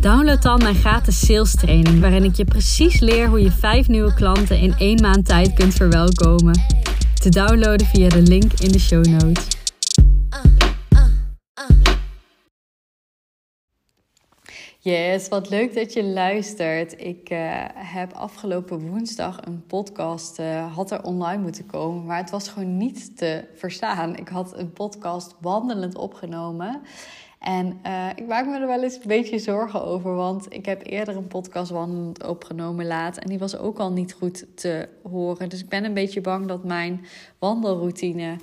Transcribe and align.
download 0.00 0.42
dan 0.42 0.58
mijn 0.58 0.74
gratis 0.74 1.26
sales 1.26 1.54
training, 1.54 2.00
waarin 2.00 2.24
ik 2.24 2.36
je 2.36 2.44
precies 2.44 3.00
leer 3.00 3.28
hoe 3.28 3.42
je 3.42 3.50
vijf 3.50 3.88
nieuwe 3.88 4.14
klanten 4.14 4.58
in 4.58 4.74
één 4.78 5.00
maand 5.00 5.26
tijd 5.26 5.54
kunt 5.54 5.74
verwelkomen. 5.74 6.60
Te 7.14 7.28
downloaden 7.28 7.86
via 7.86 8.08
de 8.08 8.22
link 8.22 8.52
in 8.52 8.72
de 8.72 8.78
show 8.78 9.04
notes. 9.04 9.46
Yes, 14.82 15.28
wat 15.28 15.50
leuk 15.50 15.74
dat 15.74 15.92
je 15.92 16.04
luistert. 16.04 17.00
Ik 17.00 17.30
uh, 17.30 17.38
heb 17.74 18.12
afgelopen 18.12 18.88
woensdag 18.88 19.38
een 19.46 19.66
podcast, 19.66 20.38
uh, 20.38 20.74
had 20.74 20.90
er 20.90 21.02
online 21.02 21.42
moeten 21.42 21.66
komen, 21.66 22.04
maar 22.04 22.16
het 22.16 22.30
was 22.30 22.48
gewoon 22.48 22.76
niet 22.76 23.16
te 23.16 23.44
verstaan. 23.54 24.16
Ik 24.16 24.28
had 24.28 24.58
een 24.58 24.72
podcast 24.72 25.34
wandelend 25.40 25.96
opgenomen. 25.96 26.80
En 27.40 27.80
uh, 27.86 28.08
ik 28.14 28.26
maak 28.26 28.46
me 28.46 28.58
er 28.58 28.66
wel 28.66 28.82
eens 28.82 28.94
een 28.94 29.06
beetje 29.06 29.38
zorgen 29.38 29.84
over, 29.84 30.14
want 30.14 30.54
ik 30.54 30.66
heb 30.66 30.86
eerder 30.86 31.16
een 31.16 31.26
podcast 31.26 31.70
wandelend 31.70 32.26
opgenomen 32.26 32.86
laat 32.86 33.18
en 33.18 33.28
die 33.28 33.38
was 33.38 33.56
ook 33.56 33.78
al 33.78 33.92
niet 33.92 34.12
goed 34.12 34.46
te 34.56 34.88
horen. 35.10 35.48
Dus 35.48 35.60
ik 35.60 35.68
ben 35.68 35.84
een 35.84 35.94
beetje 35.94 36.20
bang 36.20 36.46
dat 36.46 36.64
mijn 36.64 37.04
wandelroutine 37.38 38.36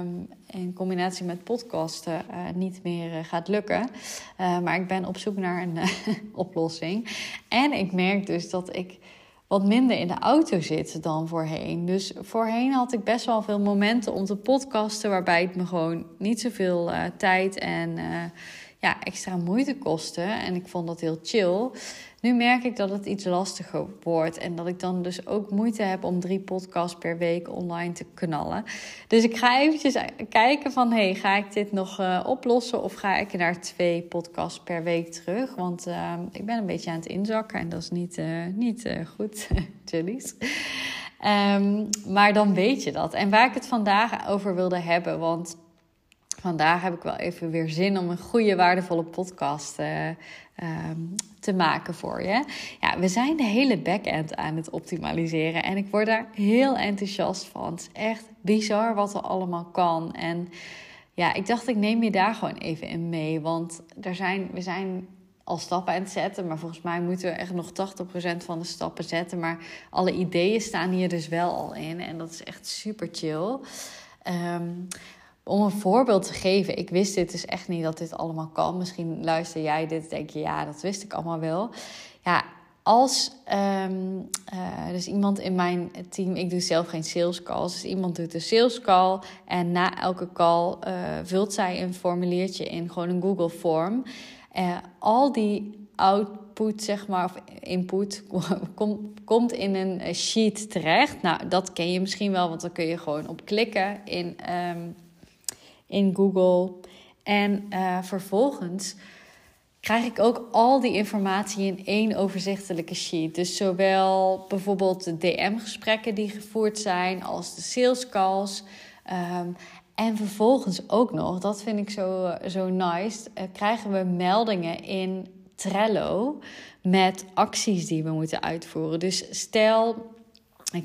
Um, 0.00 0.28
in 0.46 0.72
combinatie 0.72 1.24
met 1.24 1.44
podcasten 1.44 2.22
uh, 2.30 2.36
niet 2.54 2.82
meer 2.82 3.10
uh, 3.10 3.24
gaat 3.24 3.48
lukken. 3.48 3.90
Maar 4.36 4.80
ik 4.80 4.86
ben 4.86 5.04
op 5.04 5.16
zoek 5.16 5.36
naar 5.36 5.62
een 5.62 5.78
oplossing. 6.32 7.08
En 7.48 7.72
ik 7.72 7.92
merk 7.92 8.26
dus 8.26 8.50
dat 8.50 8.76
ik 8.76 8.98
wat 9.48 9.64
minder 9.64 9.98
in 9.98 10.08
de 10.08 10.18
auto 10.18 10.60
zit 10.60 11.02
dan 11.02 11.28
voorheen. 11.28 11.84
Dus 11.84 12.12
voorheen 12.20 12.72
had 12.72 12.92
ik 12.92 13.04
best 13.04 13.26
wel 13.26 13.42
veel 13.42 13.60
momenten 13.60 14.12
om 14.12 14.24
te 14.24 14.36
podcasten... 14.36 15.10
waarbij 15.10 15.42
het 15.42 15.56
me 15.56 15.66
gewoon 15.66 16.06
niet 16.18 16.40
zoveel 16.40 16.90
tijd 17.16 17.58
en 17.58 17.98
ja, 18.80 19.00
extra 19.02 19.36
moeite 19.36 19.76
kostte. 19.76 20.20
En 20.20 20.54
ik 20.54 20.68
vond 20.68 20.86
dat 20.86 21.00
heel 21.00 21.18
chill. 21.22 21.70
Nu 22.20 22.34
merk 22.34 22.64
ik 22.64 22.76
dat 22.76 22.90
het 22.90 23.06
iets 23.06 23.24
lastiger 23.24 23.86
wordt 24.02 24.38
en 24.38 24.54
dat 24.54 24.66
ik 24.66 24.80
dan 24.80 25.02
dus 25.02 25.26
ook 25.26 25.50
moeite 25.50 25.82
heb 25.82 26.04
om 26.04 26.20
drie 26.20 26.40
podcasts 26.40 26.98
per 26.98 27.18
week 27.18 27.52
online 27.52 27.92
te 27.92 28.04
knallen. 28.14 28.64
Dus 29.06 29.24
ik 29.24 29.36
ga 29.36 29.60
eventjes 29.60 29.96
kijken 30.28 30.72
van, 30.72 30.92
hey, 30.92 31.14
ga 31.14 31.36
ik 31.36 31.52
dit 31.52 31.72
nog 31.72 32.00
uh, 32.00 32.24
oplossen 32.26 32.82
of 32.82 32.94
ga 32.94 33.16
ik 33.16 33.32
naar 33.32 33.60
twee 33.60 34.02
podcasts 34.02 34.60
per 34.60 34.82
week 34.82 35.12
terug? 35.12 35.54
Want 35.54 35.86
uh, 35.86 36.12
ik 36.32 36.46
ben 36.46 36.58
een 36.58 36.66
beetje 36.66 36.90
aan 36.90 36.96
het 36.96 37.06
inzakken 37.06 37.58
en 37.58 37.68
dat 37.68 37.82
is 37.82 37.90
niet, 37.90 38.18
uh, 38.18 38.46
niet 38.54 38.90
goed, 39.16 39.48
Jullies. 39.84 40.34
Um, 41.24 41.88
maar 42.06 42.32
dan 42.32 42.54
weet 42.54 42.82
je 42.82 42.92
dat. 42.92 43.14
En 43.14 43.30
waar 43.30 43.48
ik 43.48 43.54
het 43.54 43.66
vandaag 43.66 44.28
over 44.28 44.54
wilde 44.54 44.78
hebben, 44.78 45.18
want 45.18 45.56
vandaag 46.40 46.82
heb 46.82 46.94
ik 46.94 47.02
wel 47.02 47.16
even 47.16 47.50
weer 47.50 47.68
zin 47.68 47.98
om 47.98 48.10
een 48.10 48.18
goede, 48.18 48.56
waardevolle 48.56 49.04
podcast 49.04 49.78
uh, 49.80 50.06
um, 50.08 51.14
te 51.40 51.52
maken 51.52 51.94
voor 51.94 52.22
je. 52.22 52.44
Ja, 52.80 52.98
we 52.98 53.08
zijn 53.08 53.36
de 53.36 53.44
hele 53.44 53.78
backend 53.78 54.36
aan 54.36 54.56
het 54.56 54.70
optimaliseren 54.70 55.62
en 55.62 55.76
ik 55.76 55.86
word 55.90 56.06
daar 56.06 56.26
heel 56.32 56.76
enthousiast 56.76 57.44
van. 57.44 57.70
Het 57.70 57.80
is 57.80 57.88
echt 57.92 58.24
bizar 58.40 58.94
wat 58.94 59.14
er 59.14 59.20
allemaal 59.20 59.64
kan. 59.64 60.14
En 60.14 60.48
ja, 61.14 61.34
ik 61.34 61.46
dacht, 61.46 61.68
ik 61.68 61.76
neem 61.76 62.02
je 62.02 62.10
daar 62.10 62.34
gewoon 62.34 62.56
even 62.56 62.88
in 62.88 63.08
mee. 63.08 63.40
Want 63.40 63.82
er 64.00 64.14
zijn, 64.14 64.50
we 64.52 64.60
zijn 64.60 65.08
al 65.44 65.58
stappen 65.58 65.94
aan 65.94 66.00
het 66.00 66.10
zetten. 66.10 66.46
Maar 66.46 66.58
volgens 66.58 66.82
mij 66.82 67.00
moeten 67.00 67.30
we 67.30 67.36
echt 67.36 67.54
nog 67.54 67.70
80% 67.70 67.72
van 68.36 68.58
de 68.58 68.64
stappen 68.64 69.04
zetten. 69.04 69.38
Maar 69.38 69.58
alle 69.90 70.12
ideeën 70.12 70.60
staan 70.60 70.90
hier 70.90 71.08
dus 71.08 71.28
wel 71.28 71.50
al 71.50 71.74
in. 71.74 72.00
En 72.00 72.18
dat 72.18 72.30
is 72.30 72.42
echt 72.42 72.66
super 72.66 73.08
chill. 73.12 73.58
Um, 74.54 74.88
om 75.48 75.62
een 75.62 75.70
voorbeeld 75.70 76.26
te 76.26 76.32
geven, 76.32 76.78
ik 76.78 76.90
wist 76.90 77.14
dit 77.14 77.30
dus 77.30 77.44
echt 77.44 77.68
niet 77.68 77.82
dat 77.82 77.98
dit 77.98 78.16
allemaal 78.16 78.50
kan. 78.52 78.76
Misschien 78.76 79.24
luister 79.24 79.62
jij 79.62 79.86
dit 79.86 80.10
denk 80.10 80.30
je, 80.30 80.38
ja, 80.38 80.64
dat 80.64 80.80
wist 80.80 81.02
ik 81.02 81.12
allemaal 81.12 81.38
wel. 81.38 81.70
Ja, 82.24 82.44
als 82.82 83.32
um, 83.84 84.28
uh, 84.54 84.88
dus 84.90 85.06
iemand 85.06 85.38
in 85.38 85.54
mijn 85.54 85.90
team, 86.08 86.34
ik 86.34 86.50
doe 86.50 86.60
zelf 86.60 86.86
geen 86.86 87.04
sales 87.04 87.42
calls, 87.42 87.72
dus 87.72 87.84
iemand 87.84 88.16
doet 88.16 88.34
een 88.34 88.40
sales 88.40 88.80
call 88.80 89.18
en 89.46 89.72
na 89.72 90.00
elke 90.00 90.32
call 90.32 90.74
uh, 90.86 90.94
vult 91.22 91.52
zij 91.52 91.82
een 91.82 91.94
formuliertje 91.94 92.64
in, 92.64 92.90
gewoon 92.90 93.08
een 93.08 93.22
Google 93.22 93.50
Form. 93.50 94.02
Uh, 94.58 94.76
al 94.98 95.32
die 95.32 95.88
output, 95.94 96.82
zeg 96.82 97.06
maar, 97.06 97.24
of 97.24 97.34
input, 97.60 98.24
kom, 98.74 99.12
komt 99.24 99.52
in 99.52 99.74
een 99.74 100.14
sheet 100.14 100.70
terecht. 100.70 101.22
Nou, 101.22 101.48
dat 101.48 101.72
ken 101.72 101.92
je 101.92 102.00
misschien 102.00 102.32
wel, 102.32 102.48
want 102.48 102.60
dan 102.60 102.72
kun 102.72 102.86
je 102.86 102.98
gewoon 102.98 103.28
op 103.28 103.44
klikken 103.44 104.00
in. 104.04 104.36
Um, 104.54 104.94
in 105.88 106.14
Google. 106.14 106.72
En 107.22 107.66
uh, 107.70 108.02
vervolgens 108.02 108.94
krijg 109.80 110.04
ik 110.04 110.18
ook 110.18 110.48
al 110.52 110.80
die 110.80 110.92
informatie 110.92 111.66
in 111.66 111.86
één 111.86 112.16
overzichtelijke 112.16 112.94
sheet. 112.94 113.34
Dus 113.34 113.56
zowel 113.56 114.44
bijvoorbeeld 114.48 115.04
de 115.04 115.16
DM-gesprekken 115.16 116.14
die 116.14 116.28
gevoerd 116.28 116.78
zijn, 116.78 117.22
als 117.22 117.54
de 117.54 117.60
sales 117.60 118.08
calls. 118.08 118.62
Um, 119.12 119.56
en 119.94 120.16
vervolgens 120.16 120.88
ook 120.88 121.12
nog, 121.12 121.38
dat 121.38 121.62
vind 121.62 121.78
ik 121.78 121.90
zo, 121.90 122.34
zo 122.46 122.68
nice, 122.68 123.28
uh, 123.34 123.44
krijgen 123.52 123.92
we 123.92 124.04
meldingen 124.04 124.84
in 124.84 125.26
Trello 125.54 126.38
met 126.82 127.24
acties 127.34 127.86
die 127.86 128.02
we 128.02 128.10
moeten 128.10 128.42
uitvoeren. 128.42 128.98
Dus 128.98 129.24
stel, 129.30 130.06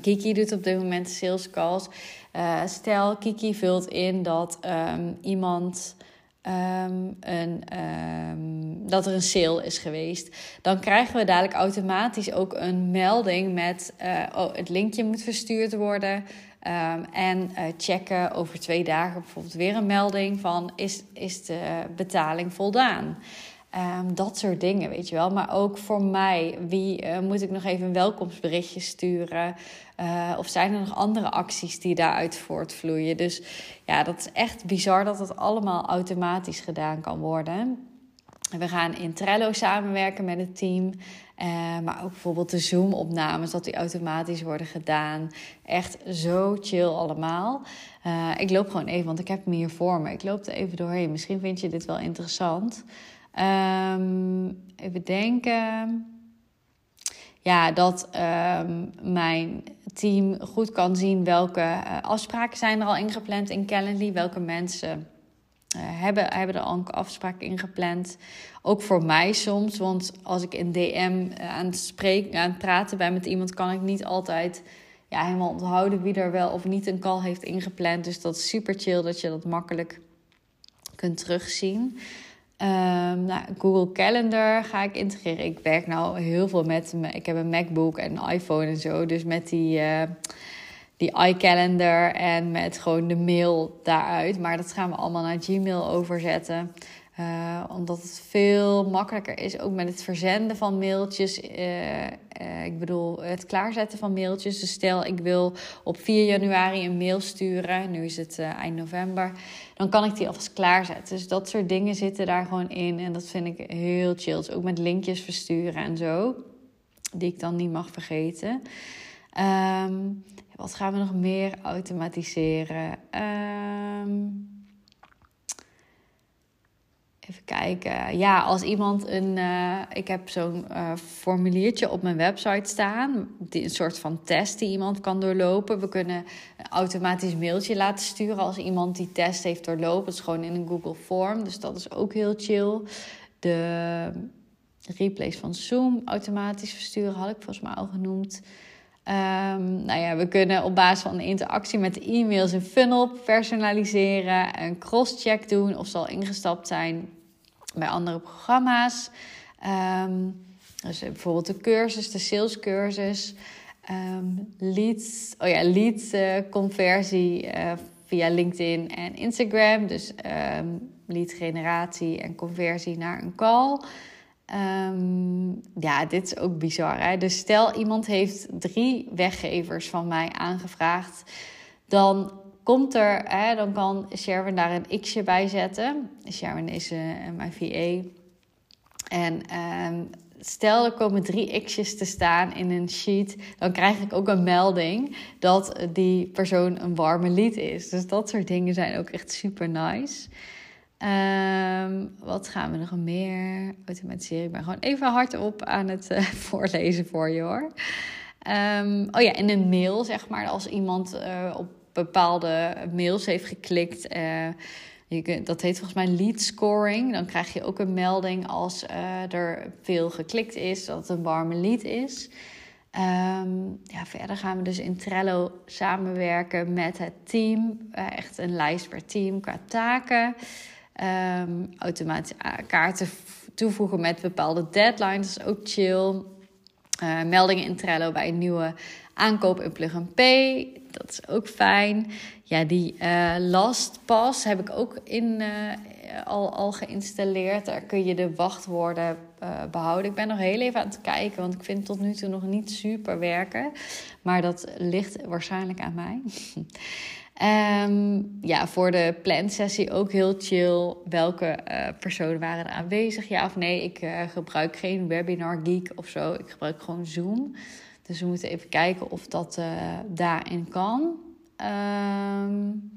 Kiki 0.00 0.32
doet 0.32 0.52
op 0.52 0.64
dit 0.64 0.78
moment 0.78 1.08
sales 1.08 1.50
calls. 1.50 1.88
Uh, 2.36 2.66
stel, 2.66 3.16
Kiki 3.16 3.54
vult 3.54 3.86
in 3.86 4.22
dat 4.22 4.58
um, 4.66 5.18
iemand. 5.20 5.96
Um, 6.46 7.16
een, 7.20 7.62
um, 7.78 8.88
dat 8.88 9.06
er 9.06 9.12
een 9.12 9.22
sale 9.22 9.64
is 9.64 9.78
geweest. 9.78 10.36
Dan 10.62 10.80
krijgen 10.80 11.16
we 11.16 11.24
dadelijk 11.24 11.54
automatisch 11.54 12.32
ook 12.32 12.52
een 12.52 12.90
melding 12.90 13.54
met 13.54 13.92
uh, 14.02 14.22
oh, 14.34 14.54
het 14.54 14.68
linkje 14.68 15.04
moet 15.04 15.22
verstuurd 15.22 15.74
worden. 15.74 16.24
En 17.12 17.50
uh, 17.50 17.62
checken 17.78 18.32
over 18.32 18.60
twee 18.60 18.84
dagen 18.84 19.20
bijvoorbeeld 19.20 19.54
weer 19.54 19.76
een 19.76 19.86
melding 19.86 20.40
van 20.40 20.72
is, 20.76 21.02
is 21.12 21.44
de 21.44 21.82
betaling 21.96 22.52
voldaan. 22.54 23.18
Um, 23.76 24.14
dat 24.14 24.38
soort 24.38 24.60
dingen, 24.60 24.90
weet 24.90 25.08
je 25.08 25.14
wel. 25.14 25.30
Maar 25.30 25.52
ook 25.52 25.78
voor 25.78 26.02
mij, 26.02 26.58
wie 26.68 27.04
uh, 27.04 27.18
moet 27.18 27.42
ik 27.42 27.50
nog 27.50 27.64
even 27.64 27.86
een 27.86 27.92
welkomstberichtje 27.92 28.80
sturen? 28.80 29.54
Uh, 30.00 30.34
of 30.38 30.48
zijn 30.48 30.72
er 30.72 30.80
nog 30.80 30.94
andere 30.94 31.30
acties 31.30 31.80
die 31.80 31.94
daaruit 31.94 32.36
voortvloeien? 32.36 33.16
Dus 33.16 33.42
ja, 33.84 34.02
dat 34.02 34.18
is 34.18 34.32
echt 34.32 34.64
bizar 34.64 35.04
dat 35.04 35.18
het 35.18 35.36
allemaal 35.36 35.86
automatisch 35.86 36.60
gedaan 36.60 37.00
kan 37.00 37.18
worden. 37.18 37.88
We 38.58 38.68
gaan 38.68 38.96
in 38.96 39.12
Trello 39.12 39.52
samenwerken 39.52 40.24
met 40.24 40.38
het 40.38 40.56
team. 40.56 40.90
Uh, 41.38 41.78
maar 41.84 42.00
ook 42.02 42.10
bijvoorbeeld 42.10 42.50
de 42.50 42.58
Zoom-opnames, 42.58 43.50
dat 43.50 43.64
die 43.64 43.74
automatisch 43.74 44.42
worden 44.42 44.66
gedaan. 44.66 45.30
Echt 45.64 45.98
zo 46.12 46.56
chill 46.60 46.86
allemaal. 46.86 47.62
Ik 48.36 48.50
loop 48.50 48.70
gewoon 48.70 48.86
even, 48.86 49.06
want 49.06 49.18
ik 49.18 49.28
heb 49.28 49.44
hem 49.44 49.54
hier 49.54 49.70
voor 49.70 50.00
me. 50.00 50.12
Ik 50.12 50.22
loop 50.22 50.46
er 50.46 50.52
even 50.52 50.76
doorheen. 50.76 51.10
Misschien 51.10 51.40
vind 51.40 51.60
je 51.60 51.68
dit 51.68 51.84
wel 51.84 51.98
interessant. 51.98 52.84
Um, 53.38 54.62
even 54.76 55.04
denken. 55.04 56.06
Ja, 57.40 57.72
dat 57.72 58.08
um, 58.16 58.92
mijn 59.02 59.62
team 59.94 60.40
goed 60.40 60.72
kan 60.72 60.96
zien 60.96 61.24
welke 61.24 61.60
uh, 61.60 62.00
afspraken 62.00 62.58
zijn 62.58 62.80
er 62.80 62.86
al 62.86 62.96
ingepland 62.96 63.50
in 63.50 63.66
Calendly. 63.66 64.12
Welke 64.12 64.40
mensen 64.40 65.08
uh, 65.76 65.82
hebben, 65.82 66.32
hebben 66.32 66.56
er 66.56 66.62
al 66.62 66.74
een 66.74 66.86
afspraak 66.86 67.40
ingepland. 67.40 68.16
Ook 68.62 68.82
voor 68.82 69.04
mij 69.04 69.32
soms, 69.32 69.78
want 69.78 70.12
als 70.22 70.42
ik 70.42 70.54
in 70.54 70.72
DM 70.72 71.28
uh, 71.40 71.56
aan 71.56 71.66
het 71.66 71.78
spreken, 71.78 72.40
aan 72.40 72.50
het 72.50 72.58
praten 72.58 72.98
ben 72.98 73.12
met 73.12 73.26
iemand, 73.26 73.54
kan 73.54 73.70
ik 73.70 73.80
niet 73.80 74.04
altijd 74.04 74.62
ja, 75.08 75.24
helemaal 75.24 75.48
onthouden 75.48 76.02
wie 76.02 76.14
er 76.14 76.30
wel 76.30 76.50
of 76.50 76.64
niet 76.64 76.86
een 76.86 76.98
call 76.98 77.22
heeft 77.22 77.42
ingepland. 77.42 78.04
Dus 78.04 78.20
dat 78.20 78.36
is 78.36 78.48
super 78.48 78.74
chill 78.78 79.02
dat 79.02 79.20
je 79.20 79.28
dat 79.28 79.44
makkelijk 79.44 80.00
kunt 80.94 81.16
terugzien. 81.16 81.98
Um, 82.64 83.24
nou, 83.24 83.42
Google 83.58 83.92
Calendar 83.92 84.64
ga 84.64 84.82
ik 84.82 84.96
integreren. 84.96 85.44
Ik 85.44 85.58
werk 85.58 85.86
nou 85.86 86.20
heel 86.20 86.48
veel 86.48 86.62
met. 86.62 86.94
Ik 87.12 87.26
heb 87.26 87.36
een 87.36 87.48
MacBook 87.48 87.98
en 87.98 88.16
een 88.16 88.30
iPhone 88.30 88.66
en 88.66 88.76
zo. 88.76 89.06
Dus 89.06 89.24
met 89.24 89.48
die, 89.48 89.78
uh, 89.78 90.02
die 90.96 91.12
iCalendar 91.26 92.10
en 92.10 92.50
met 92.50 92.78
gewoon 92.78 93.08
de 93.08 93.16
mail 93.16 93.80
daaruit. 93.82 94.38
Maar 94.38 94.56
dat 94.56 94.72
gaan 94.72 94.90
we 94.90 94.96
allemaal 94.96 95.22
naar 95.22 95.36
Gmail 95.40 95.88
overzetten. 95.88 96.72
Uh, 97.20 97.64
omdat 97.68 98.02
het 98.02 98.22
veel 98.28 98.90
makkelijker 98.90 99.38
is, 99.38 99.58
ook 99.58 99.72
met 99.72 99.88
het 99.88 100.02
verzenden 100.02 100.56
van 100.56 100.78
mailtjes. 100.78 101.42
Uh, 101.42 102.02
uh, 102.06 102.64
ik 102.64 102.78
bedoel, 102.78 103.22
het 103.22 103.46
klaarzetten 103.46 103.98
van 103.98 104.12
mailtjes. 104.12 104.60
Dus 104.60 104.72
stel, 104.72 105.04
ik 105.04 105.18
wil 105.18 105.52
op 105.84 105.96
4 105.96 106.24
januari 106.24 106.84
een 106.84 106.96
mail 106.96 107.20
sturen. 107.20 107.90
Nu 107.90 108.04
is 108.04 108.16
het 108.16 108.38
eind 108.38 108.76
november. 108.76 109.32
Dan 109.74 109.88
kan 109.88 110.04
ik 110.04 110.16
die 110.16 110.26
alvast 110.26 110.52
klaarzetten. 110.52 111.16
Dus 111.16 111.28
dat 111.28 111.48
soort 111.48 111.68
dingen 111.68 111.94
zitten 111.94 112.26
daar 112.26 112.44
gewoon 112.44 112.68
in. 112.68 112.98
En 112.98 113.12
dat 113.12 113.26
vind 113.26 113.46
ik 113.46 113.70
heel 113.70 114.14
chill. 114.16 114.36
Dus 114.36 114.50
ook 114.50 114.62
met 114.62 114.78
linkjes 114.78 115.20
versturen 115.20 115.84
en 115.84 115.96
zo. 115.96 116.34
Die 117.12 117.32
ik 117.32 117.40
dan 117.40 117.56
niet 117.56 117.72
mag 117.72 117.90
vergeten. 117.90 118.62
Um, 119.88 120.24
wat 120.56 120.74
gaan 120.74 120.92
we 120.92 120.98
nog 120.98 121.14
meer 121.14 121.52
automatiseren? 121.62 122.98
Um, 124.02 124.53
Even 127.28 127.44
kijken. 127.44 128.18
Ja, 128.18 128.40
als 128.40 128.62
iemand 128.62 129.08
een. 129.08 129.36
Uh, 129.36 129.80
ik 129.92 130.08
heb 130.08 130.28
zo'n 130.28 130.64
uh, 130.70 130.96
formuliertje 130.96 131.90
op 131.90 132.02
mijn 132.02 132.16
website 132.16 132.68
staan. 132.68 133.28
Een 133.50 133.70
soort 133.70 133.98
van 133.98 134.22
test 134.22 134.58
die 134.58 134.70
iemand 134.70 135.00
kan 135.00 135.20
doorlopen. 135.20 135.80
We 135.80 135.88
kunnen 135.88 136.24
een 136.56 136.68
automatisch 136.70 137.34
mailtje 137.34 137.76
laten 137.76 138.04
sturen 138.04 138.38
als 138.38 138.56
iemand 138.56 138.96
die 138.96 139.12
test 139.12 139.42
heeft 139.42 139.64
doorlopen. 139.64 140.04
Het 140.04 140.14
is 140.14 140.20
gewoon 140.20 140.44
in 140.44 140.54
een 140.54 140.68
Google 140.68 140.94
Form. 140.94 141.44
Dus 141.44 141.60
dat 141.60 141.76
is 141.76 141.90
ook 141.90 142.12
heel 142.12 142.34
chill. 142.36 142.80
De 143.38 144.12
replays 144.96 145.36
van 145.36 145.54
Zoom 145.54 146.02
automatisch 146.04 146.72
versturen 146.72 147.14
had 147.14 147.28
ik 147.28 147.36
volgens 147.36 147.60
mij 147.60 147.74
al 147.74 147.86
genoemd. 147.86 148.40
Um, 149.08 149.84
nou 149.84 150.00
ja, 150.00 150.16
we 150.16 150.28
kunnen 150.28 150.64
op 150.64 150.74
basis 150.74 151.02
van 151.02 151.16
de 151.16 151.24
interactie 151.24 151.78
met 151.78 151.94
de 151.94 152.00
e-mails 152.00 152.52
een 152.52 152.62
funnel 152.62 153.08
personaliseren, 153.08 154.62
een 154.62 154.78
cross-check 154.78 155.48
doen 155.48 155.76
of 155.76 155.86
ze 155.86 155.98
al 155.98 156.08
ingestapt 156.08 156.68
zijn 156.68 157.08
bij 157.74 157.88
andere 157.88 158.18
programma's. 158.18 159.10
Um, 160.06 160.44
dus 160.86 160.98
bijvoorbeeld 160.98 161.46
de 161.46 161.56
cursus, 161.56 162.10
de 162.10 162.18
salescursus, 162.18 163.34
um, 163.90 164.54
leads, 164.58 165.34
oh 165.38 165.48
ja, 165.48 165.64
leads 165.64 166.12
uh, 166.12 166.34
conversie 166.50 167.46
uh, 167.46 167.72
via 168.06 168.28
LinkedIn 168.28 168.90
en 168.94 169.16
Instagram. 169.16 169.86
Dus 169.86 170.12
lead 171.06 171.32
generatie 171.32 172.20
en 172.20 172.34
conversie 172.34 172.98
naar 172.98 173.22
een 173.22 173.34
call. 173.34 173.78
Um, 174.52 175.60
ja, 175.80 176.04
dit 176.06 176.24
is 176.24 176.36
ook 176.36 176.58
bizar. 176.58 177.00
Hè? 177.00 177.16
Dus 177.16 177.38
stel 177.38 177.74
iemand 177.74 178.06
heeft 178.06 178.46
drie 178.50 179.08
weggevers 179.14 179.88
van 179.88 180.06
mij 180.06 180.28
aangevraagd, 180.32 181.22
dan 181.86 182.32
komt 182.62 182.94
er, 182.94 183.22
hè, 183.24 183.54
dan 183.54 183.72
kan 183.72 184.10
Sherwin 184.16 184.56
daar 184.56 184.72
een 184.72 185.00
x'je 185.00 185.22
bij 185.22 185.48
zetten. 185.48 186.10
Sherwin 186.30 186.68
is 186.68 186.92
uh, 186.92 186.98
mijn 187.36 187.52
VA. 187.52 188.08
En 189.08 189.40
um, 189.92 190.10
stel 190.38 190.84
er 190.84 190.92
komen 190.92 191.22
drie 191.22 191.60
x'jes 191.62 191.98
te 191.98 192.04
staan 192.04 192.54
in 192.54 192.70
een 192.70 192.88
sheet, 192.88 193.36
dan 193.58 193.72
krijg 193.72 194.00
ik 194.00 194.12
ook 194.12 194.28
een 194.28 194.42
melding 194.42 195.16
dat 195.38 195.86
die 195.92 196.26
persoon 196.26 196.80
een 196.80 196.94
warme 196.94 197.30
lied 197.30 197.56
is. 197.56 197.88
Dus 197.88 198.06
dat 198.06 198.28
soort 198.28 198.46
dingen 198.46 198.74
zijn 198.74 198.98
ook 198.98 199.08
echt 199.08 199.32
super 199.32 199.68
nice. 199.68 200.28
Um, 201.84 202.14
wat 202.18 202.48
gaan 202.48 202.70
we 202.70 202.76
nog 202.76 202.96
meer 202.96 203.74
automatiseren? 203.86 204.44
Ik 204.44 204.52
ben 204.52 204.64
gewoon 204.64 204.78
even 204.78 205.12
hardop 205.12 205.62
aan 205.62 205.88
het 205.88 206.10
uh, 206.10 206.20
voorlezen 206.48 207.06
voor 207.06 207.30
je 207.30 207.40
hoor. 207.40 207.72
Um, 208.80 209.08
oh 209.10 209.20
ja, 209.20 209.34
in 209.34 209.50
een 209.50 209.68
mail 209.68 210.04
zeg 210.04 210.28
maar. 210.28 210.48
Als 210.48 210.66
iemand 210.66 211.14
uh, 211.14 211.54
op 211.58 211.66
bepaalde 211.92 212.76
mails 212.92 213.26
heeft 213.26 213.44
geklikt. 213.44 214.16
Uh, 214.16 214.48
je 215.06 215.42
dat 215.44 215.60
heet 215.60 215.78
volgens 215.78 216.06
mij 216.06 216.16
lead 216.16 216.40
scoring. 216.40 217.12
Dan 217.12 217.26
krijg 217.26 217.52
je 217.52 217.64
ook 217.64 217.78
een 217.78 217.94
melding 217.94 218.46
als 218.46 218.84
er 219.28 219.72
veel 219.82 220.10
geklikt 220.10 220.54
is, 220.54 220.84
dat 220.84 220.96
het 220.96 221.08
een 221.08 221.22
warme 221.22 221.54
lead 221.54 221.82
is. 221.82 222.30
Um, 223.42 223.80
ja, 223.82 224.06
verder 224.06 224.36
gaan 224.36 224.56
we 224.56 224.62
dus 224.62 224.78
in 224.78 224.96
Trello 224.96 225.52
samenwerken 225.66 226.72
met 226.72 226.98
het 226.98 227.12
team. 227.24 227.78
echt 227.92 228.38
een 228.38 228.54
lijst 228.54 228.88
per 228.88 229.04
team 229.04 229.40
qua 229.40 229.58
taken. 229.66 230.34
Um, 231.02 231.70
automatisch 231.78 232.36
kaarten 232.66 233.08
toevoegen 233.54 234.00
met 234.00 234.20
bepaalde 234.20 234.66
deadlines, 234.70 235.36
is 235.36 235.44
ook 235.44 235.58
chill. 235.62 236.22
Uh, 237.02 237.22
meldingen 237.22 237.64
in 237.64 237.76
Trello 237.76 238.12
bij 238.12 238.28
een 238.28 238.38
nieuwe 238.38 238.74
aankoop 239.14 239.60
in 239.60 239.72
Plug 239.72 239.94
and 239.94 240.14
Pay, 240.14 240.72
dat 240.90 241.10
is 241.10 241.28
ook 241.28 241.48
fijn. 241.48 242.10
Ja, 242.42 242.64
die 242.64 242.94
uh, 243.02 243.34
LastPass 243.38 244.44
heb 244.44 244.60
ik 244.60 244.70
ook 244.70 244.98
in, 245.04 245.42
al, 246.24 246.52
al 246.52 246.72
geïnstalleerd. 246.72 247.64
Daar 247.64 247.80
kun 247.80 248.04
je 248.04 248.14
de 248.14 248.34
wachtwoorden 248.34 249.16
behouden. 249.70 250.10
Ik 250.10 250.16
ben 250.16 250.28
nog 250.28 250.38
heel 250.38 250.60
even 250.60 250.80
aan 250.80 250.86
het 250.86 251.00
kijken, 251.00 251.40
want 251.40 251.54
ik 251.54 251.64
vind 251.64 251.78
het 251.78 251.86
tot 251.86 252.00
nu 252.00 252.12
toe 252.12 252.28
nog 252.28 252.42
niet 252.42 252.70
super 252.70 253.18
werken. 253.18 253.72
Maar 254.22 254.42
dat 254.42 254.66
ligt 254.78 255.24
waarschijnlijk 255.26 255.80
aan 255.80 255.94
mij. 255.94 256.20
Um, 257.42 258.38
ja, 258.40 258.66
voor 258.66 258.90
de 258.90 259.14
plansessie 259.22 259.90
ook 259.90 260.12
heel 260.12 260.34
chill. 260.38 260.94
Welke 261.08 261.58
uh, 261.68 261.88
personen 262.00 262.40
waren 262.40 262.64
er 262.64 262.72
aanwezig? 262.72 263.28
Ja 263.28 263.44
of 263.44 263.56
nee? 263.56 263.84
Ik 263.84 264.02
uh, 264.02 264.22
gebruik 264.22 264.76
geen 264.76 265.08
Webinar 265.08 265.60
Geek 265.64 265.92
of 265.94 266.06
zo. 266.06 266.32
Ik 266.32 266.50
gebruik 266.50 266.82
gewoon 266.82 267.06
Zoom. 267.06 267.54
Dus 268.02 268.20
we 268.20 268.26
moeten 268.26 268.48
even 268.48 268.68
kijken 268.68 269.10
of 269.10 269.26
dat 269.26 269.56
uh, 269.58 269.98
daarin 270.06 270.68
kan. 270.68 271.16
Um, 272.42 272.92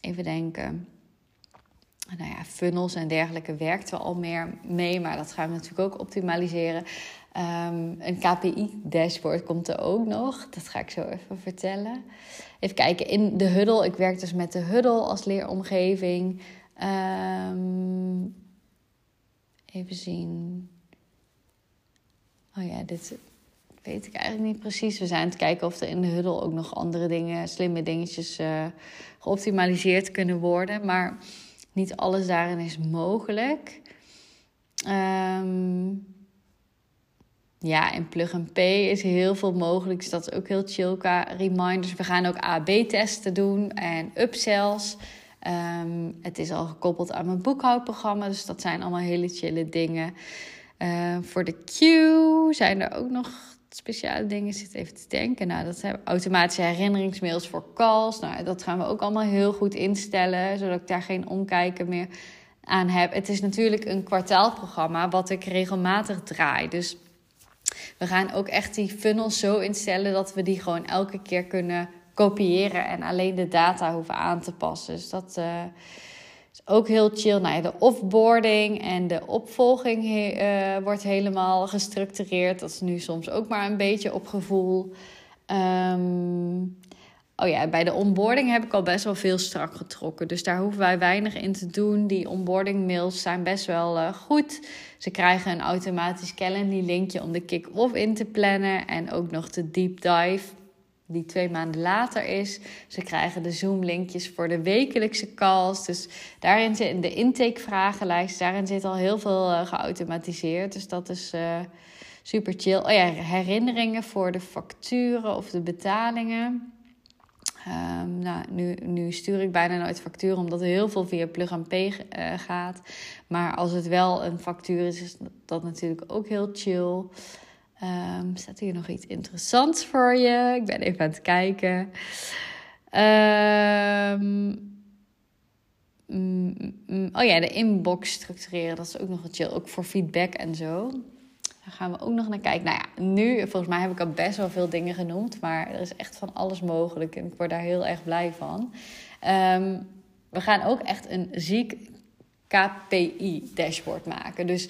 even 0.00 0.24
denken. 0.24 0.88
Nou 2.18 2.30
ja, 2.30 2.44
funnels 2.44 2.94
en 2.94 3.08
dergelijke 3.08 3.54
werkt 3.54 3.90
wel 3.90 4.00
al 4.00 4.14
meer 4.14 4.58
mee, 4.62 5.00
maar 5.00 5.16
dat 5.16 5.32
gaan 5.32 5.48
we 5.48 5.54
natuurlijk 5.54 5.94
ook 5.94 6.00
optimaliseren. 6.00 6.84
Um, 7.36 7.96
een 8.00 8.18
KPI-dashboard 8.18 9.44
komt 9.44 9.68
er 9.68 9.78
ook 9.78 10.06
nog. 10.06 10.48
Dat 10.50 10.68
ga 10.68 10.78
ik 10.78 10.90
zo 10.90 11.02
even 11.02 11.38
vertellen. 11.38 12.04
Even 12.60 12.76
kijken, 12.76 13.06
in 13.06 13.36
de 13.36 13.44
Huddle. 13.44 13.84
Ik 13.84 13.94
werk 13.94 14.20
dus 14.20 14.32
met 14.32 14.52
de 14.52 14.58
Huddle 14.58 15.00
als 15.00 15.24
leeromgeving. 15.24 16.40
Um, 16.82 18.34
even 19.72 19.94
zien. 19.94 20.68
Oh 22.56 22.68
ja, 22.68 22.82
dit 22.82 23.14
weet 23.82 24.06
ik 24.06 24.14
eigenlijk 24.14 24.52
niet 24.52 24.60
precies. 24.60 24.98
We 24.98 25.06
zijn 25.06 25.22
aan 25.22 25.28
het 25.28 25.36
kijken 25.36 25.66
of 25.66 25.80
er 25.80 25.88
in 25.88 26.00
de 26.00 26.06
Huddle 26.06 26.40
ook 26.40 26.52
nog 26.52 26.74
andere 26.74 27.08
dingen, 27.08 27.48
slimme 27.48 27.82
dingetjes 27.82 28.40
uh, 28.40 28.66
geoptimaliseerd 29.18 30.10
kunnen 30.10 30.38
worden. 30.38 30.84
Maar 30.84 31.18
niet 31.72 31.96
alles 31.96 32.26
daarin 32.26 32.58
is 32.58 32.78
mogelijk. 32.78 33.80
Ja, 37.66 37.92
in 37.92 38.08
Plug 38.08 38.34
and 38.34 38.58
is 38.58 39.02
heel 39.02 39.34
veel 39.34 39.52
mogelijk. 39.52 40.00
Dus 40.00 40.10
dat 40.10 40.28
is 40.28 40.38
ook 40.38 40.48
heel 40.48 40.62
chill 40.66 40.96
qua 40.96 41.22
reminders. 41.22 41.94
We 41.94 42.04
gaan 42.04 42.26
ook 42.26 42.36
AB-testen 42.36 43.34
doen 43.34 43.70
en 43.70 44.10
upsells. 44.14 44.96
Um, 45.82 46.18
het 46.22 46.38
is 46.38 46.50
al 46.50 46.66
gekoppeld 46.66 47.12
aan 47.12 47.26
mijn 47.26 47.42
boekhoudprogramma. 47.42 48.28
Dus 48.28 48.46
dat 48.46 48.60
zijn 48.60 48.82
allemaal 48.82 49.00
hele 49.00 49.28
chille 49.28 49.68
dingen. 49.68 50.14
Uh, 50.78 51.16
voor 51.20 51.44
de 51.44 51.56
queue 51.64 52.52
zijn 52.52 52.80
er 52.80 52.98
ook 52.98 53.10
nog 53.10 53.30
speciale 53.70 54.26
dingen. 54.26 54.52
Zit 54.52 54.74
even 54.74 54.94
te 54.94 55.04
denken. 55.08 55.46
Nou, 55.46 55.64
dat 55.64 55.78
zijn 55.78 55.98
automatische 56.04 56.62
herinneringsmails 56.62 57.48
voor 57.48 57.64
calls. 57.74 58.20
Nou, 58.20 58.44
dat 58.44 58.62
gaan 58.62 58.78
we 58.78 58.84
ook 58.84 59.00
allemaal 59.00 59.22
heel 59.22 59.52
goed 59.52 59.74
instellen. 59.74 60.58
Zodat 60.58 60.80
ik 60.80 60.86
daar 60.86 61.02
geen 61.02 61.28
omkijken 61.28 61.88
meer 61.88 62.08
aan 62.64 62.88
heb. 62.88 63.12
Het 63.12 63.28
is 63.28 63.40
natuurlijk 63.40 63.84
een 63.84 64.02
kwartaalprogramma 64.02 65.08
wat 65.08 65.30
ik 65.30 65.44
regelmatig 65.44 66.22
draai. 66.22 66.68
Dus 66.68 66.96
we 67.98 68.06
gaan 68.06 68.32
ook 68.32 68.48
echt 68.48 68.74
die 68.74 68.88
funnels 68.88 69.38
zo 69.38 69.58
instellen 69.58 70.12
dat 70.12 70.34
we 70.34 70.42
die 70.42 70.60
gewoon 70.60 70.86
elke 70.86 71.22
keer 71.22 71.44
kunnen 71.44 71.88
kopiëren 72.14 72.86
en 72.86 73.02
alleen 73.02 73.34
de 73.34 73.48
data 73.48 73.94
hoeven 73.94 74.14
aan 74.14 74.40
te 74.40 74.52
passen. 74.52 74.94
Dus 74.94 75.10
dat 75.10 75.34
uh, 75.38 75.62
is 76.52 76.60
ook 76.64 76.88
heel 76.88 77.10
chill. 77.14 77.38
Nou 77.38 77.62
de 77.62 77.72
offboarding 77.78 78.82
en 78.82 79.06
de 79.06 79.26
opvolging 79.26 80.04
uh, 80.04 80.76
wordt 80.82 81.02
helemaal 81.02 81.66
gestructureerd. 81.66 82.60
Dat 82.60 82.70
is 82.70 82.80
nu 82.80 82.98
soms 82.98 83.30
ook 83.30 83.48
maar 83.48 83.70
een 83.70 83.76
beetje 83.76 84.14
op 84.14 84.26
gevoel. 84.26 84.92
Um, 85.46 86.78
Oh 87.38 87.48
ja, 87.48 87.66
bij 87.66 87.84
de 87.84 87.92
onboarding 87.92 88.50
heb 88.50 88.64
ik 88.64 88.72
al 88.72 88.82
best 88.82 89.04
wel 89.04 89.14
veel 89.14 89.38
strak 89.38 89.74
getrokken. 89.74 90.28
Dus 90.28 90.42
daar 90.42 90.58
hoeven 90.58 90.78
wij 90.78 90.98
weinig 90.98 91.34
in 91.34 91.52
te 91.52 91.66
doen. 91.66 92.06
Die 92.06 92.28
onboarding 92.28 92.86
mails 92.86 93.22
zijn 93.22 93.42
best 93.42 93.66
wel 93.66 93.98
uh, 93.98 94.12
goed. 94.12 94.66
Ze 94.98 95.10
krijgen 95.10 95.52
een 95.52 95.60
automatisch 95.60 96.34
Calendly 96.34 96.84
linkje 96.84 97.22
om 97.22 97.32
de 97.32 97.40
kick-off 97.40 97.94
in 97.94 98.14
te 98.14 98.24
plannen. 98.24 98.86
En 98.86 99.12
ook 99.12 99.30
nog 99.30 99.50
de 99.50 99.70
deep 99.70 100.00
dive, 100.00 100.44
die 101.06 101.24
twee 101.24 101.50
maanden 101.50 101.80
later 101.80 102.24
is. 102.24 102.60
Ze 102.86 103.02
krijgen 103.02 103.42
de 103.42 103.52
Zoom 103.52 103.84
linkjes 103.84 104.30
voor 104.30 104.48
de 104.48 104.62
wekelijkse 104.62 105.34
calls. 105.34 105.86
Dus 105.86 106.08
daarin 106.38 106.76
zit 106.76 107.02
de 107.02 107.14
intake 107.14 107.60
vragenlijst. 107.60 108.38
Daarin 108.38 108.66
zit 108.66 108.84
al 108.84 108.96
heel 108.96 109.18
veel 109.18 109.50
uh, 109.50 109.66
geautomatiseerd. 109.66 110.72
Dus 110.72 110.88
dat 110.88 111.08
is... 111.08 111.32
Uh, 111.34 111.60
super 112.22 112.54
chill. 112.56 112.78
Oh 112.78 112.90
ja, 112.90 113.04
herinneringen 113.04 114.02
voor 114.02 114.32
de 114.32 114.40
facturen 114.40 115.36
of 115.36 115.50
de 115.50 115.60
betalingen. 115.60 116.75
Um, 117.68 118.18
nou, 118.18 118.44
nu, 118.50 118.74
nu 118.74 119.12
stuur 119.12 119.40
ik 119.40 119.52
bijna 119.52 119.76
nooit 119.76 120.00
facturen, 120.00 120.38
omdat 120.38 120.60
er 120.60 120.66
heel 120.66 120.88
veel 120.88 121.06
via 121.06 121.26
Plug 121.26 121.52
and 121.52 121.68
Pay 121.68 121.86
uh, 121.86 122.38
gaat. 122.38 122.80
Maar 123.26 123.56
als 123.56 123.72
het 123.72 123.88
wel 123.88 124.24
een 124.24 124.38
factuur 124.38 124.86
is, 124.86 125.02
is 125.02 125.16
dat 125.44 125.62
natuurlijk 125.62 126.04
ook 126.06 126.28
heel 126.28 126.48
chill. 126.52 127.04
Um, 127.82 128.36
staat 128.36 128.58
hier 128.58 128.74
nog 128.74 128.88
iets 128.88 129.06
interessants 129.06 129.86
voor 129.86 130.16
je? 130.16 130.54
Ik 130.60 130.66
ben 130.66 130.80
even 130.80 131.00
aan 131.00 131.10
het 131.10 131.22
kijken. 131.22 131.78
Um, 134.12 134.50
oh 137.12 137.24
ja, 137.24 137.40
de 137.40 137.50
inbox 137.52 138.12
structureren, 138.12 138.76
dat 138.76 138.86
is 138.86 138.98
ook 138.98 139.08
nog 139.08 139.22
wat 139.22 139.36
chill. 139.36 139.48
Ook 139.48 139.68
voor 139.68 139.84
feedback 139.84 140.34
en 140.34 140.54
zo. 140.54 140.90
Daar 141.66 141.74
gaan 141.74 141.92
we 141.92 142.00
ook 142.00 142.12
nog 142.12 142.28
naar 142.28 142.38
kijken. 142.38 142.64
Nou 142.64 142.76
ja, 142.76 143.02
nu, 143.02 143.40
volgens 143.40 143.66
mij 143.66 143.80
heb 143.80 143.90
ik 143.90 144.00
al 144.00 144.10
best 144.10 144.36
wel 144.36 144.48
veel 144.50 144.68
dingen 144.68 144.94
genoemd. 144.94 145.40
Maar 145.40 145.70
er 145.70 145.80
is 145.80 145.96
echt 145.96 146.16
van 146.16 146.34
alles 146.34 146.60
mogelijk. 146.60 147.16
En 147.16 147.26
ik 147.26 147.34
word 147.36 147.50
daar 147.50 147.60
heel 147.60 147.86
erg 147.86 148.04
blij 148.04 148.32
van. 148.32 148.72
Um, 149.28 149.88
we 150.30 150.40
gaan 150.40 150.62
ook 150.62 150.80
echt 150.80 151.10
een 151.10 151.28
ziek 151.32 151.76
KPI-dashboard 152.46 154.06
maken. 154.06 154.46
Dus 154.46 154.68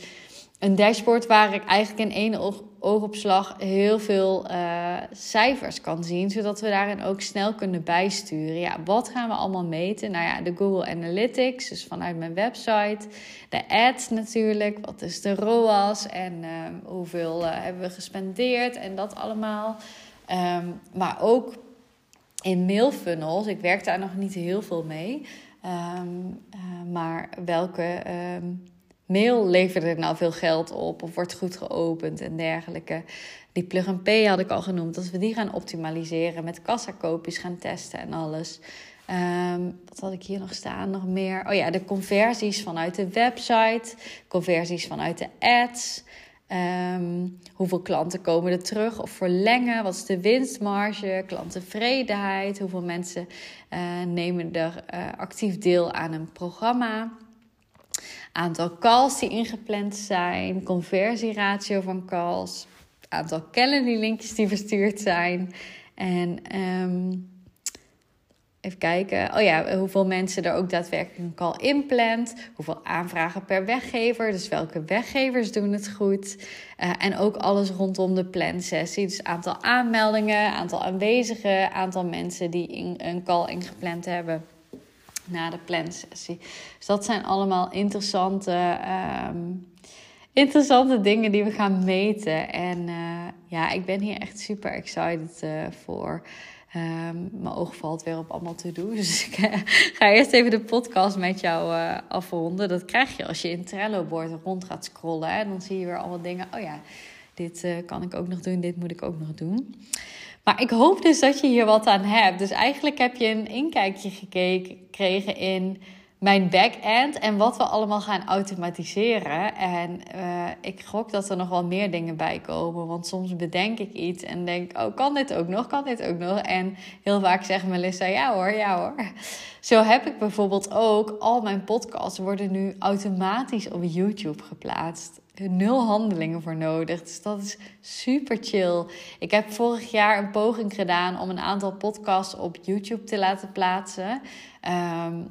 een 0.58 0.76
dashboard 0.76 1.26
waar 1.26 1.54
ik 1.54 1.64
eigenlijk 1.64 2.10
in 2.10 2.16
één 2.16 2.40
oogopslag 2.86 3.54
heel 3.58 3.98
veel 3.98 4.50
uh, 4.50 4.96
cijfers 5.12 5.80
kan 5.80 6.04
zien, 6.04 6.30
zodat 6.30 6.60
we 6.60 6.68
daarin 6.68 7.02
ook 7.02 7.20
snel 7.20 7.54
kunnen 7.54 7.84
bijsturen. 7.84 8.58
Ja, 8.58 8.76
wat 8.84 9.08
gaan 9.08 9.28
we 9.28 9.34
allemaal 9.34 9.64
meten? 9.64 10.10
Nou 10.10 10.24
ja, 10.24 10.40
de 10.40 10.54
Google 10.56 10.90
Analytics, 10.90 11.68
dus 11.68 11.84
vanuit 11.84 12.16
mijn 12.16 12.34
website. 12.34 12.98
De 13.48 13.68
ads 13.68 14.08
natuurlijk, 14.10 14.78
wat 14.86 15.02
is 15.02 15.20
de 15.20 15.34
ROAS 15.34 16.06
en 16.06 16.32
uh, 16.42 16.48
hoeveel 16.84 17.42
uh, 17.42 17.48
hebben 17.50 17.82
we 17.82 17.90
gespendeerd 17.90 18.76
en 18.76 18.96
dat 18.96 19.14
allemaal. 19.14 19.76
Um, 20.30 20.80
maar 20.94 21.16
ook 21.20 21.54
in 22.42 22.64
mailfunnels, 22.64 23.46
ik 23.46 23.60
werk 23.60 23.84
daar 23.84 23.98
nog 23.98 24.16
niet 24.16 24.34
heel 24.34 24.62
veel 24.62 24.82
mee, 24.84 25.26
um, 25.98 26.40
maar 26.92 27.28
welke... 27.44 28.02
mail 29.06 29.46
leverde 29.48 29.86
er 29.86 29.98
nou 29.98 30.16
veel 30.16 30.32
geld 30.32 30.72
op 30.72 31.02
of 31.02 31.14
wordt 31.14 31.34
goed 31.34 31.56
geopend 31.56 32.20
en 32.20 32.36
dergelijke. 32.36 33.02
Die 33.52 33.64
plug-and-pay 33.64 34.24
had 34.24 34.38
ik 34.38 34.50
al 34.50 34.62
genoemd. 34.62 34.94
Dat 34.94 35.10
we 35.10 35.18
die 35.18 35.34
gaan 35.34 35.54
optimaliseren 35.54 36.44
met 36.44 36.62
kassakoopjes 36.62 37.38
gaan 37.38 37.58
testen 37.58 37.98
en 37.98 38.12
alles. 38.12 38.60
Um, 39.10 39.80
wat 39.88 40.00
had 40.00 40.12
ik 40.12 40.22
hier 40.22 40.38
nog 40.38 40.54
staan? 40.54 40.90
Nog 40.90 41.06
meer. 41.06 41.44
Oh 41.46 41.54
ja, 41.54 41.70
de 41.70 41.84
conversies 41.84 42.62
vanuit 42.62 42.94
de 42.94 43.08
website. 43.08 43.94
Conversies 44.28 44.86
vanuit 44.86 45.18
de 45.18 45.28
ads. 45.38 46.04
Um, 46.48 47.38
hoeveel 47.54 47.80
klanten 47.80 48.20
komen 48.20 48.52
er 48.52 48.62
terug 48.62 49.02
of 49.02 49.10
verlengen? 49.10 49.82
Wat 49.82 49.94
is 49.94 50.04
de 50.04 50.20
winstmarge? 50.20 51.24
Klanttevredenheid? 51.26 52.58
Hoeveel 52.58 52.82
mensen 52.82 53.28
uh, 53.70 53.78
nemen 54.06 54.52
er 54.52 54.84
uh, 54.94 55.06
actief 55.16 55.58
deel 55.58 55.92
aan 55.92 56.12
een 56.12 56.32
programma? 56.32 57.12
Aantal 58.36 58.78
calls 58.78 59.18
die 59.18 59.28
ingepland 59.28 59.96
zijn, 59.96 60.62
conversieratio 60.62 61.80
van 61.80 62.06
calls, 62.06 62.66
aantal 63.08 63.44
calendly 63.50 63.98
linkjes 63.98 64.34
die 64.34 64.48
verstuurd 64.48 65.00
zijn. 65.00 65.52
En 65.94 66.56
um, 66.60 67.30
even 68.60 68.78
kijken, 68.78 69.34
oh 69.34 69.42
ja, 69.42 69.78
hoeveel 69.78 70.06
mensen 70.06 70.42
er 70.42 70.54
ook 70.54 70.70
daadwerkelijk 70.70 71.18
een 71.18 71.34
call 71.34 71.54
inplant, 71.56 72.34
hoeveel 72.54 72.84
aanvragen 72.84 73.44
per 73.44 73.64
weggever, 73.64 74.30
dus 74.30 74.48
welke 74.48 74.84
weggevers 74.84 75.52
doen 75.52 75.72
het 75.72 75.90
goed. 75.90 76.36
Uh, 76.82 76.92
en 76.98 77.16
ook 77.16 77.36
alles 77.36 77.70
rondom 77.70 78.14
de 78.14 78.24
plansessie, 78.24 79.06
dus 79.06 79.24
aantal 79.24 79.62
aanmeldingen, 79.62 80.52
aantal 80.52 80.84
aanwezigen, 80.84 81.72
aantal 81.72 82.04
mensen 82.04 82.50
die 82.50 82.66
in, 82.66 82.94
een 82.98 83.22
call 83.22 83.48
ingepland 83.48 84.04
hebben 84.04 84.44
na 85.28 85.50
de 85.50 85.58
plansessie. 85.58 86.38
Dus 86.76 86.86
dat 86.86 87.04
zijn 87.04 87.24
allemaal 87.24 87.70
interessante, 87.70 88.78
um, 89.28 89.72
interessante 90.32 91.00
dingen 91.00 91.32
die 91.32 91.44
we 91.44 91.50
gaan 91.50 91.84
meten. 91.84 92.52
En 92.52 92.88
uh, 92.88 93.24
ja, 93.46 93.70
ik 93.70 93.84
ben 93.84 94.00
hier 94.00 94.18
echt 94.18 94.38
super 94.38 94.72
excited 94.72 95.40
uh, 95.44 95.66
voor. 95.84 96.22
Um, 96.76 97.28
mijn 97.32 97.54
oog 97.54 97.76
valt 97.76 98.02
weer 98.02 98.18
op 98.18 98.30
allemaal 98.30 98.54
te 98.54 98.72
doen. 98.72 98.94
Dus 99.00 99.26
ik 99.26 99.38
uh, 99.38 99.52
ga 99.92 100.10
eerst 100.10 100.32
even 100.32 100.50
de 100.50 100.60
podcast 100.60 101.16
met 101.16 101.40
jou 101.40 101.92
afronden. 102.08 102.68
Dat 102.68 102.84
krijg 102.84 103.16
je 103.16 103.26
als 103.26 103.42
je 103.42 103.50
in 103.50 103.64
Trello-bord 103.64 104.30
rond 104.44 104.64
gaat 104.64 104.84
scrollen. 104.84 105.34
Hè? 105.34 105.44
Dan 105.44 105.62
zie 105.62 105.78
je 105.78 105.86
weer 105.86 105.98
allemaal 105.98 106.22
dingen. 106.22 106.48
Oh 106.54 106.60
ja, 106.60 106.80
dit 107.34 107.66
kan 107.86 108.02
ik 108.02 108.14
ook 108.14 108.28
nog 108.28 108.40
doen. 108.40 108.60
Dit 108.60 108.76
moet 108.76 108.90
ik 108.90 109.02
ook 109.02 109.18
nog 109.18 109.34
doen. 109.34 109.74
Maar 110.46 110.60
ik 110.60 110.70
hoop 110.70 111.02
dus 111.02 111.20
dat 111.20 111.40
je 111.40 111.46
hier 111.46 111.64
wat 111.64 111.86
aan 111.86 112.04
hebt. 112.04 112.38
Dus 112.38 112.50
eigenlijk 112.50 112.98
heb 112.98 113.16
je 113.16 113.26
een 113.26 113.46
inkijkje 113.46 114.10
gekregen 114.10 115.36
in 115.36 115.82
mijn 116.18 116.48
back-end 116.48 117.18
en 117.18 117.36
wat 117.36 117.56
we 117.56 117.62
allemaal 117.64 118.00
gaan 118.00 118.26
automatiseren. 118.26 119.54
En 119.54 120.00
uh, 120.16 120.48
ik 120.60 120.84
gok 120.84 121.10
dat 121.10 121.30
er 121.30 121.36
nog 121.36 121.48
wel 121.48 121.64
meer 121.64 121.90
dingen 121.90 122.16
bij 122.16 122.40
komen. 122.40 122.86
Want 122.86 123.06
soms 123.06 123.36
bedenk 123.36 123.78
ik 123.78 123.92
iets 123.92 124.22
en 124.22 124.44
denk: 124.44 124.78
oh, 124.78 124.96
kan 124.96 125.14
dit 125.14 125.34
ook 125.34 125.48
nog? 125.48 125.66
Kan 125.66 125.84
dit 125.84 126.02
ook 126.02 126.18
nog? 126.18 126.38
En 126.38 126.76
heel 127.02 127.20
vaak 127.20 127.44
zegt 127.44 127.66
Melissa: 127.66 128.06
ja 128.06 128.34
hoor, 128.34 128.50
ja 128.50 128.78
hoor. 128.78 128.94
Zo 129.60 129.82
heb 129.82 130.06
ik 130.06 130.18
bijvoorbeeld 130.18 130.70
ook 130.70 131.16
al 131.18 131.40
mijn 131.40 131.64
podcasts 131.64 132.18
worden 132.18 132.50
nu 132.50 132.76
automatisch 132.78 133.68
op 133.68 133.80
YouTube 133.82 134.42
geplaatst 134.42 135.20
nul 135.38 135.86
handelingen 135.86 136.42
voor 136.42 136.56
nodig. 136.56 137.02
Dus 137.02 137.22
dat 137.22 137.42
is 137.42 137.58
super 137.80 138.38
chill. 138.40 138.84
Ik 139.18 139.30
heb 139.30 139.50
vorig 139.50 139.90
jaar 139.90 140.18
een 140.18 140.30
poging 140.30 140.74
gedaan 140.74 141.20
om 141.20 141.30
een 141.30 141.38
aantal 141.38 141.72
podcasts 141.72 142.36
op 142.36 142.58
YouTube 142.62 143.04
te 143.04 143.18
laten 143.18 143.52
plaatsen. 143.52 144.20
Um, 145.06 145.30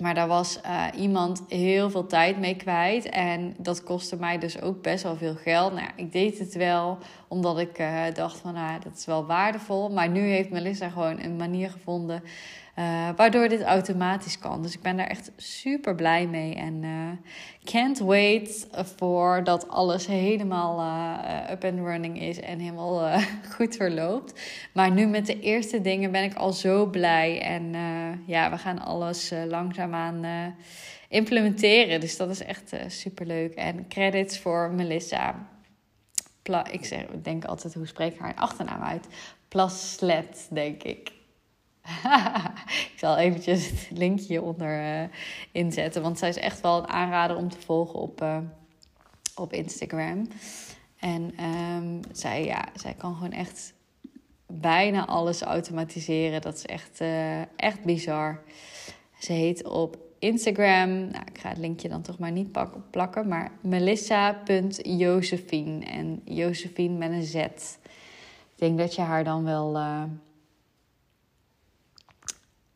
maar 0.00 0.14
daar 0.14 0.28
was 0.28 0.60
uh, 0.66 0.86
iemand 0.96 1.42
heel 1.48 1.90
veel 1.90 2.06
tijd 2.06 2.38
mee 2.38 2.56
kwijt. 2.56 3.08
En 3.08 3.54
dat 3.58 3.82
kostte 3.82 4.16
mij 4.16 4.38
dus 4.38 4.60
ook 4.60 4.82
best 4.82 5.02
wel 5.02 5.16
veel 5.16 5.34
geld. 5.34 5.72
Nou, 5.72 5.88
ik 5.96 6.12
deed 6.12 6.38
het 6.38 6.54
wel 6.54 6.98
omdat 7.28 7.58
ik 7.58 7.78
uh, 7.78 8.02
dacht 8.14 8.38
van 8.38 8.54
nou, 8.54 8.80
dat 8.80 8.96
is 8.96 9.06
wel 9.06 9.26
waardevol. 9.26 9.90
Maar 9.90 10.08
nu 10.08 10.20
heeft 10.20 10.50
Melissa 10.50 10.88
gewoon 10.88 11.20
een 11.20 11.36
manier 11.36 11.70
gevonden 11.70 12.22
uh, 12.80 13.08
waardoor 13.16 13.48
dit 13.48 13.62
automatisch 13.62 14.38
kan. 14.38 14.62
Dus 14.62 14.74
ik 14.74 14.82
ben 14.82 14.96
daar 14.96 15.06
echt 15.06 15.30
super 15.36 15.94
blij 15.94 16.26
mee. 16.26 16.54
En 16.54 16.82
uh, 16.82 17.10
can't 17.64 17.98
wait 17.98 18.68
voor 18.96 19.44
dat 19.44 19.68
alles 19.68 20.06
helemaal 20.06 20.80
uh, 20.80 21.50
up 21.50 21.64
and 21.64 21.78
running 21.78 22.20
is 22.20 22.40
en 22.40 22.58
helemaal 22.58 23.20
goed 23.56 23.76
verloopt. 23.76 24.40
Maar 24.72 24.90
nu 24.90 25.06
met 25.06 25.26
de 25.26 25.40
eerste 25.40 25.80
dingen 25.80 26.12
ben 26.12 26.24
ik 26.24 26.34
al 26.34 26.52
zo 26.52 26.86
blij. 26.86 27.42
En 27.42 27.74
ja, 28.26 28.50
we 28.50 28.58
gaan 28.58 28.78
alles 28.78 29.32
langzaamaan 29.48 30.54
implementeren. 31.08 32.00
Dus 32.00 32.16
dat 32.16 32.30
is 32.30 32.42
echt 32.42 32.72
super 32.86 33.26
leuk. 33.26 33.54
En 33.54 33.88
credits 33.88 34.38
voor 34.38 34.70
Melissa. 34.70 35.48
Pla 36.42 36.66
ik 36.66 36.84
zeg, 36.84 37.04
denk 37.22 37.44
altijd, 37.44 37.74
hoe 37.74 37.86
spreek 37.86 38.12
ik 38.12 38.20
haar 38.20 38.34
achternaam 38.34 38.82
uit? 38.82 39.06
Plaslet, 39.48 40.48
denk 40.50 40.82
ik. 40.82 41.18
ik 42.92 42.94
zal 42.96 43.16
eventjes 43.16 43.70
het 43.70 43.88
linkje 43.90 44.26
hieronder 44.26 44.80
uh, 44.80 45.02
inzetten. 45.52 46.02
Want 46.02 46.18
zij 46.18 46.28
is 46.28 46.36
echt 46.36 46.60
wel 46.60 46.78
een 46.78 46.88
aanrader 46.88 47.36
om 47.36 47.48
te 47.48 47.60
volgen 47.60 47.98
op, 47.98 48.22
uh, 48.22 48.38
op 49.34 49.52
Instagram. 49.52 50.28
En 50.98 51.44
um, 51.44 52.00
zij, 52.12 52.44
ja, 52.44 52.64
zij 52.74 52.94
kan 52.94 53.14
gewoon 53.14 53.32
echt 53.32 53.74
bijna 54.46 55.06
alles 55.06 55.42
automatiseren. 55.42 56.40
Dat 56.40 56.54
is 56.54 56.66
echt, 56.66 57.00
uh, 57.00 57.40
echt 57.40 57.84
bizar. 57.84 58.42
Ze 59.18 59.32
heet 59.32 59.64
op 59.64 59.98
Instagram, 60.18 60.88
nou, 60.88 61.24
ik 61.32 61.38
ga 61.38 61.48
het 61.48 61.58
linkje 61.58 61.88
dan 61.88 62.02
toch 62.02 62.18
maar 62.18 62.32
niet 62.32 62.58
plakken, 62.90 63.28
maar 63.28 63.50
melissa.josephine. 63.60 65.84
En 65.84 66.20
Josephine 66.24 66.98
met 66.98 67.10
een 67.10 67.22
Z. 67.22 67.34
Ik 67.34 67.78
denk 68.54 68.78
dat 68.78 68.94
je 68.94 69.00
haar 69.00 69.24
dan 69.24 69.44
wel 69.44 69.76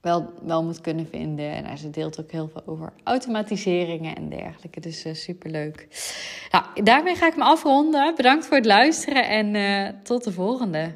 wel, 0.04 0.32
wel 0.42 0.64
moet 0.64 0.80
kunnen 0.80 1.06
vinden. 1.06 1.64
En 1.64 1.78
ze 1.78 1.90
deelt 1.90 2.20
ook 2.20 2.30
heel 2.30 2.48
veel 2.48 2.62
over 2.66 2.92
automatiseringen 3.04 4.16
en 4.16 4.28
dergelijke. 4.28 4.80
Dus 4.80 5.06
uh, 5.06 5.14
superleuk. 5.14 5.88
Nou, 6.50 6.82
daarmee 6.82 7.14
ga 7.14 7.26
ik 7.26 7.36
me 7.36 7.44
afronden. 7.44 8.14
Bedankt 8.16 8.46
voor 8.46 8.56
het 8.56 8.66
luisteren 8.66 9.28
en 9.28 9.54
uh, 9.54 9.88
tot 10.02 10.24
de 10.24 10.32
volgende. 10.32 10.90